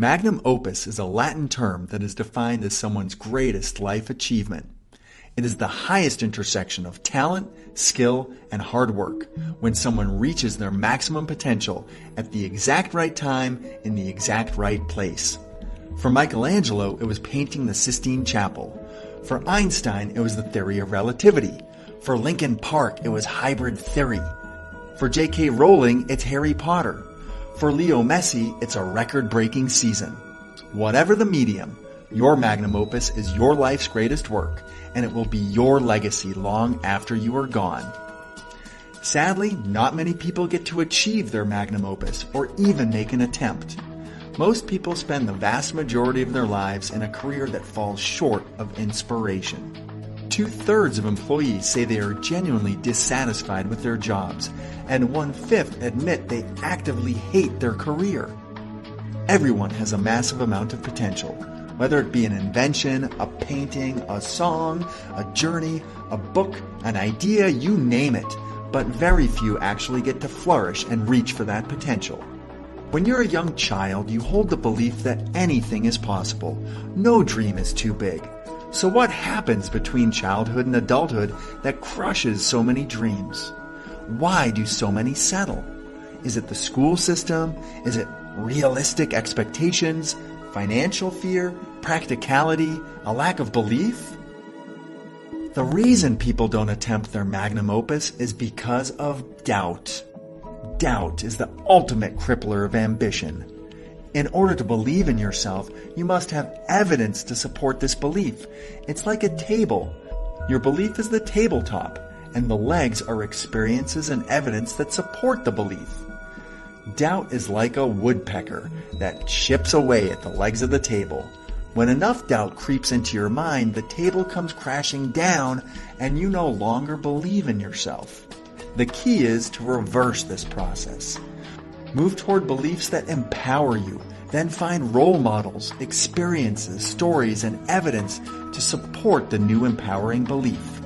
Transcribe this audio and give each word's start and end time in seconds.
Magnum 0.00 0.40
opus 0.46 0.86
is 0.86 0.98
a 0.98 1.04
Latin 1.04 1.46
term 1.46 1.84
that 1.90 2.02
is 2.02 2.14
defined 2.14 2.64
as 2.64 2.74
someone's 2.74 3.14
greatest 3.14 3.80
life 3.80 4.08
achievement. 4.08 4.64
It 5.36 5.44
is 5.44 5.58
the 5.58 5.66
highest 5.66 6.22
intersection 6.22 6.86
of 6.86 7.02
talent, 7.02 7.52
skill, 7.74 8.32
and 8.50 8.62
hard 8.62 8.92
work 8.92 9.28
when 9.60 9.74
someone 9.74 10.18
reaches 10.18 10.56
their 10.56 10.70
maximum 10.70 11.26
potential 11.26 11.86
at 12.16 12.32
the 12.32 12.46
exact 12.46 12.94
right 12.94 13.14
time 13.14 13.62
in 13.84 13.94
the 13.94 14.08
exact 14.08 14.56
right 14.56 14.80
place. 14.88 15.38
For 15.98 16.08
Michelangelo, 16.08 16.96
it 16.96 17.04
was 17.04 17.18
painting 17.18 17.66
the 17.66 17.74
Sistine 17.74 18.24
Chapel. 18.24 18.72
For 19.24 19.46
Einstein, 19.46 20.12
it 20.14 20.20
was 20.20 20.34
the 20.34 20.44
theory 20.44 20.78
of 20.78 20.92
relativity. 20.92 21.60
For 22.00 22.16
Linkin 22.16 22.56
Park, 22.56 23.00
it 23.04 23.10
was 23.10 23.26
hybrid 23.26 23.76
theory. 23.76 24.22
For 24.96 25.10
J.K. 25.10 25.50
Rowling, 25.50 26.06
it's 26.08 26.24
Harry 26.24 26.54
Potter. 26.54 27.04
For 27.60 27.70
Leo 27.70 28.02
Messi, 28.02 28.56
it's 28.62 28.76
a 28.76 28.82
record 28.82 29.28
breaking 29.28 29.68
season. 29.68 30.12
Whatever 30.72 31.14
the 31.14 31.26
medium, 31.26 31.76
your 32.10 32.34
magnum 32.34 32.74
opus 32.74 33.10
is 33.18 33.36
your 33.36 33.54
life's 33.54 33.86
greatest 33.86 34.30
work, 34.30 34.62
and 34.94 35.04
it 35.04 35.12
will 35.12 35.26
be 35.26 35.36
your 35.36 35.78
legacy 35.78 36.32
long 36.32 36.80
after 36.82 37.14
you 37.14 37.36
are 37.36 37.46
gone. 37.46 37.84
Sadly, 39.02 39.58
not 39.66 39.94
many 39.94 40.14
people 40.14 40.46
get 40.46 40.64
to 40.64 40.80
achieve 40.80 41.30
their 41.30 41.44
magnum 41.44 41.84
opus 41.84 42.24
or 42.32 42.50
even 42.56 42.88
make 42.88 43.12
an 43.12 43.20
attempt. 43.20 43.76
Most 44.38 44.66
people 44.66 44.96
spend 44.96 45.28
the 45.28 45.34
vast 45.34 45.74
majority 45.74 46.22
of 46.22 46.32
their 46.32 46.46
lives 46.46 46.92
in 46.92 47.02
a 47.02 47.12
career 47.12 47.46
that 47.48 47.62
falls 47.62 48.00
short 48.00 48.42
of 48.56 48.78
inspiration. 48.78 49.89
Two 50.40 50.46
thirds 50.46 50.96
of 50.96 51.04
employees 51.04 51.68
say 51.68 51.84
they 51.84 51.98
are 51.98 52.14
genuinely 52.14 52.74
dissatisfied 52.76 53.68
with 53.68 53.82
their 53.82 53.98
jobs, 53.98 54.48
and 54.88 55.12
one 55.12 55.34
fifth 55.34 55.82
admit 55.82 56.30
they 56.30 56.46
actively 56.62 57.12
hate 57.12 57.60
their 57.60 57.74
career. 57.74 58.34
Everyone 59.28 59.68
has 59.68 59.92
a 59.92 59.98
massive 59.98 60.40
amount 60.40 60.72
of 60.72 60.82
potential, 60.82 61.34
whether 61.76 62.00
it 62.00 62.10
be 62.10 62.24
an 62.24 62.32
invention, 62.32 63.04
a 63.20 63.26
painting, 63.26 63.98
a 64.08 64.18
song, 64.18 64.88
a 65.14 65.30
journey, 65.34 65.82
a 66.10 66.16
book, 66.16 66.56
an 66.84 66.96
idea, 66.96 67.48
you 67.48 67.76
name 67.76 68.16
it, 68.16 68.34
but 68.72 68.86
very 68.86 69.26
few 69.26 69.58
actually 69.58 70.00
get 70.00 70.22
to 70.22 70.28
flourish 70.28 70.84
and 70.84 71.06
reach 71.06 71.32
for 71.32 71.44
that 71.44 71.68
potential. 71.68 72.16
When 72.92 73.04
you're 73.04 73.20
a 73.20 73.26
young 73.26 73.54
child, 73.56 74.10
you 74.10 74.22
hold 74.22 74.48
the 74.48 74.56
belief 74.56 75.02
that 75.02 75.20
anything 75.36 75.84
is 75.84 75.98
possible. 75.98 76.54
No 76.96 77.22
dream 77.22 77.58
is 77.58 77.74
too 77.74 77.92
big. 77.92 78.26
So, 78.72 78.86
what 78.86 79.10
happens 79.10 79.68
between 79.68 80.12
childhood 80.12 80.66
and 80.66 80.76
adulthood 80.76 81.34
that 81.62 81.80
crushes 81.80 82.44
so 82.44 82.62
many 82.62 82.84
dreams? 82.84 83.52
Why 84.06 84.50
do 84.50 84.64
so 84.64 84.92
many 84.92 85.12
settle? 85.14 85.64
Is 86.22 86.36
it 86.36 86.46
the 86.46 86.54
school 86.54 86.96
system? 86.96 87.54
Is 87.84 87.96
it 87.96 88.06
realistic 88.36 89.12
expectations? 89.12 90.14
Financial 90.52 91.10
fear? 91.10 91.52
Practicality? 91.80 92.78
A 93.04 93.12
lack 93.12 93.40
of 93.40 93.52
belief? 93.52 94.12
The 95.54 95.64
reason 95.64 96.16
people 96.16 96.46
don't 96.46 96.68
attempt 96.68 97.12
their 97.12 97.24
magnum 97.24 97.70
opus 97.70 98.12
is 98.18 98.32
because 98.32 98.92
of 98.92 99.42
doubt. 99.42 100.04
Doubt 100.78 101.24
is 101.24 101.38
the 101.38 101.50
ultimate 101.66 102.16
crippler 102.16 102.64
of 102.64 102.76
ambition. 102.76 103.59
In 104.12 104.26
order 104.28 104.56
to 104.56 104.64
believe 104.64 105.08
in 105.08 105.18
yourself, 105.18 105.70
you 105.96 106.04
must 106.04 106.32
have 106.32 106.58
evidence 106.68 107.22
to 107.24 107.36
support 107.36 107.78
this 107.78 107.94
belief. 107.94 108.44
It's 108.88 109.06
like 109.06 109.22
a 109.22 109.36
table. 109.36 109.94
Your 110.48 110.58
belief 110.58 110.98
is 110.98 111.08
the 111.08 111.20
tabletop, 111.20 112.00
and 112.34 112.50
the 112.50 112.56
legs 112.56 113.02
are 113.02 113.22
experiences 113.22 114.10
and 114.10 114.26
evidence 114.26 114.72
that 114.74 114.92
support 114.92 115.44
the 115.44 115.52
belief. 115.52 115.88
Doubt 116.96 117.32
is 117.32 117.48
like 117.48 117.76
a 117.76 117.86
woodpecker 117.86 118.68
that 118.94 119.28
chips 119.28 119.74
away 119.74 120.10
at 120.10 120.22
the 120.22 120.28
legs 120.28 120.62
of 120.62 120.70
the 120.70 120.78
table. 120.80 121.30
When 121.74 121.88
enough 121.88 122.26
doubt 122.26 122.56
creeps 122.56 122.90
into 122.90 123.16
your 123.16 123.28
mind, 123.28 123.74
the 123.74 123.82
table 123.82 124.24
comes 124.24 124.52
crashing 124.52 125.12
down 125.12 125.62
and 126.00 126.18
you 126.18 126.28
no 126.28 126.48
longer 126.48 126.96
believe 126.96 127.48
in 127.48 127.60
yourself. 127.60 128.26
The 128.74 128.86
key 128.86 129.22
is 129.22 129.50
to 129.50 129.62
reverse 129.62 130.24
this 130.24 130.44
process. 130.44 131.20
Move 131.92 132.16
toward 132.16 132.46
beliefs 132.46 132.88
that 132.90 133.08
empower 133.08 133.76
you. 133.76 134.00
Then 134.30 134.48
find 134.48 134.94
role 134.94 135.18
models, 135.18 135.72
experiences, 135.80 136.86
stories, 136.86 137.42
and 137.42 137.58
evidence 137.68 138.20
to 138.20 138.60
support 138.60 139.28
the 139.28 139.40
new 139.40 139.64
empowering 139.64 140.22
belief. 140.22 140.80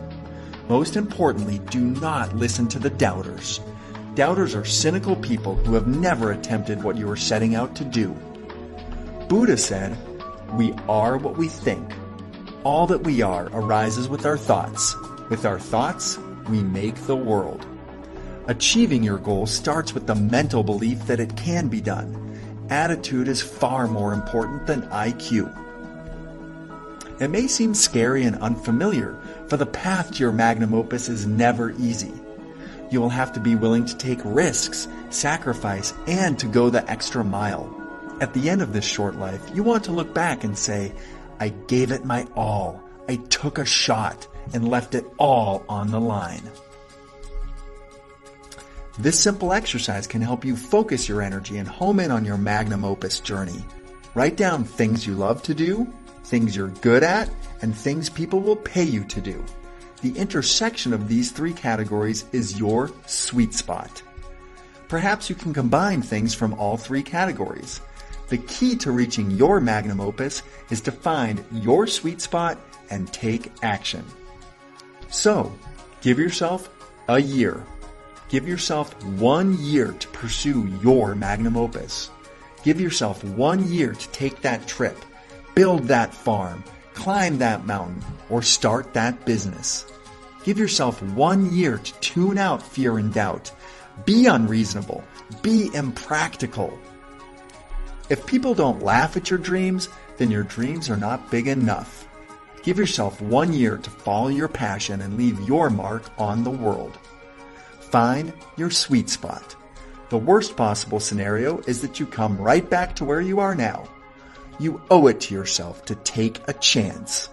Most 0.69 0.97
importantly, 0.97 1.59
do 1.70 1.81
not 1.81 2.34
listen 2.34 2.69
to 2.69 2.78
the 2.78 2.88
doubters. 2.88 3.60
Doubters 4.15 4.54
are 4.54 4.65
cynical 4.65 5.16
people 5.16 5.56
who 5.56 5.75
have 5.75 5.87
never 5.87 6.32
attempted 6.32 6.82
what 6.82 6.97
you 6.97 7.10
are 7.10 7.16
setting 7.16 7.54
out 7.54 7.76
to 7.76 7.84
do. 7.84 8.09
Buddha 9.28 9.59
said, 9.59 9.98
We 10.54 10.72
are 10.88 11.19
what 11.19 11.36
we 11.36 11.48
think. 11.48 11.92
All 12.62 12.86
that 12.86 13.03
we 13.03 13.21
are 13.21 13.50
arises 13.53 14.09
with 14.09 14.25
our 14.25 14.38
thoughts. 14.38 14.97
With 15.28 15.44
our 15.44 15.59
thoughts, 15.59 16.19
we 16.48 16.62
make 16.62 16.94
the 17.06 17.16
world. 17.16 17.66
Achieving 18.47 19.03
your 19.03 19.16
goal 19.16 19.47
starts 19.47 19.94
with 19.94 20.06
the 20.06 20.15
mental 20.15 20.62
belief 20.62 21.06
that 21.06 21.19
it 21.19 21.34
can 21.34 21.69
be 21.69 21.81
done. 21.81 22.38
Attitude 22.69 23.27
is 23.27 23.41
far 23.41 23.88
more 23.88 24.12
important 24.12 24.66
than 24.66 24.82
IQ. 24.88 25.50
It 27.21 27.28
may 27.28 27.47
seem 27.47 27.72
scary 27.72 28.25
and 28.25 28.37
unfamiliar, 28.37 29.16
for 29.49 29.56
the 29.56 29.65
path 29.65 30.12
to 30.12 30.19
your 30.19 30.33
magnum 30.33 30.75
opus 30.75 31.09
is 31.09 31.27
never 31.27 31.71
easy. 31.78 32.12
You 32.91 33.00
will 33.00 33.09
have 33.09 33.33
to 33.33 33.41
be 33.41 33.54
willing 33.54 33.87
to 33.87 33.97
take 33.97 34.21
risks, 34.25 34.88
sacrifice, 35.09 35.94
and 36.06 36.38
to 36.38 36.47
go 36.47 36.69
the 36.69 36.88
extra 36.91 37.25
mile. 37.25 37.72
At 38.21 38.34
the 38.34 38.50
end 38.50 38.60
of 38.60 38.75
this 38.75 38.84
short 38.84 39.16
life, 39.16 39.43
you 39.54 39.62
want 39.62 39.84
to 39.84 39.93
look 39.93 40.12
back 40.12 40.44
and 40.44 40.56
say, 40.56 40.93
I 41.41 41.49
gave 41.49 41.93
it 41.93 42.04
my 42.04 42.27
all. 42.37 42.83
I 43.09 43.16
took 43.16 43.59
a 43.59 43.65
shot 43.65 44.27
and 44.53 44.69
left 44.69 44.94
it 44.94 45.06
all 45.19 45.65
on 45.69 45.91
the 45.91 46.00
line. 46.00 46.43
This 48.99 49.19
simple 49.19 49.53
exercise 49.53 50.06
can 50.06 50.22
help 50.22 50.44
you 50.44 50.56
focus 50.56 51.09
your 51.09 51.21
energy 51.21 51.59
and 51.59 51.66
home 51.66 51.99
in 51.99 52.12
on 52.12 52.25
your 52.25 52.38
magnum 52.38 52.84
opus 52.84 53.19
journey. 53.19 53.65
Write 54.15 54.37
down 54.37 54.62
things 54.62 55.05
you 55.05 55.15
love 55.15 55.43
to 55.43 55.55
do, 55.55 55.93
things 56.22 56.55
you're 56.55 56.69
good 56.69 57.03
at, 57.03 57.28
and 57.60 57.77
things 57.77 58.09
people 58.09 58.38
will 58.38 58.54
pay 58.54 58.84
you 58.84 59.03
to 59.04 59.21
do. 59.21 59.44
The 60.03 60.16
intersection 60.16 60.93
of 60.93 61.09
these 61.09 61.33
three 61.33 61.53
categories 61.53 62.25
is 62.31 62.59
your 62.60 62.93
sweet 63.06 63.53
spot. 63.53 64.00
Perhaps 64.87 65.28
you 65.28 65.34
can 65.34 65.53
combine 65.53 66.00
things 66.00 66.33
from 66.33 66.54
all 66.54 66.77
three 66.77 67.03
categories. 67.03 67.81
The 68.28 68.38
key 68.38 68.77
to 68.77 68.93
reaching 68.93 69.33
your 69.33 69.60
magnum 69.60 70.00
opus 70.00 70.44
is 70.71 70.81
to 70.83 70.93
find 70.93 71.44
your 71.50 71.88
sweet 71.88 72.21
spot 72.21 72.59
and 72.91 73.12
take 73.12 73.50
action. 73.62 74.04
So, 75.09 75.53
give 76.00 76.21
yourself 76.21 76.71
a 77.09 77.19
year 77.19 77.65
Give 78.34 78.49
yourself 78.49 79.00
one 79.05 79.56
year 79.61 79.93
to 79.93 80.09
pursue 80.09 80.67
your 80.83 81.15
magnum 81.15 81.56
opus. 81.56 82.11
Give 82.65 82.81
yourself 82.81 83.22
one 83.22 83.71
year 83.71 83.93
to 83.93 84.09
take 84.09 84.41
that 84.41 84.67
trip, 84.67 84.99
build 85.55 85.84
that 85.84 86.12
farm, 86.12 86.65
climb 86.95 87.39
that 87.39 87.65
mountain, 87.65 88.03
or 88.28 88.43
start 88.43 88.93
that 88.93 89.25
business. 89.25 89.87
Give 90.43 90.59
yourself 90.59 91.00
one 91.12 91.55
year 91.55 91.78
to 91.78 92.00
tune 92.00 92.37
out 92.37 92.61
fear 92.61 92.99
and 92.99 93.15
doubt. 93.15 93.53
Be 94.05 94.27
unreasonable. 94.27 95.05
Be 95.43 95.72
impractical. 95.72 96.77
If 98.11 98.27
people 98.27 98.53
don't 98.53 98.83
laugh 98.83 99.16
at 99.16 99.31
your 99.31 99.39
dreams, 99.39 99.89
then 100.16 100.33
your 100.33 100.43
dreams 100.43 100.91
are 100.91 100.97
not 100.97 101.31
big 101.31 101.47
enough. 101.47 102.09
Give 102.65 102.78
yourself 102.78 103.21
one 103.21 103.53
year 103.53 103.77
to 103.77 103.91
follow 103.91 104.27
your 104.27 104.49
passion 104.49 105.03
and 105.03 105.16
leave 105.16 105.39
your 105.43 105.71
mark 105.71 106.03
on 106.19 106.43
the 106.43 106.51
world. 106.51 106.99
Find 107.94 108.32
your 108.56 108.72
sweet 108.72 109.09
spot. 109.09 109.55
The 110.09 110.19
worst 110.19 110.56
possible 110.56 110.99
scenario 110.99 111.59
is 111.59 111.81
that 111.82 112.00
you 112.00 112.06
come 112.06 112.37
right 112.38 112.69
back 112.69 112.97
to 112.97 113.05
where 113.05 113.21
you 113.21 113.38
are 113.38 113.55
now. 113.55 113.88
You 114.59 114.82
owe 114.91 115.07
it 115.07 115.21
to 115.21 115.34
yourself 115.34 115.84
to 115.84 115.95
take 115.95 116.41
a 116.48 116.54
chance. 116.54 117.28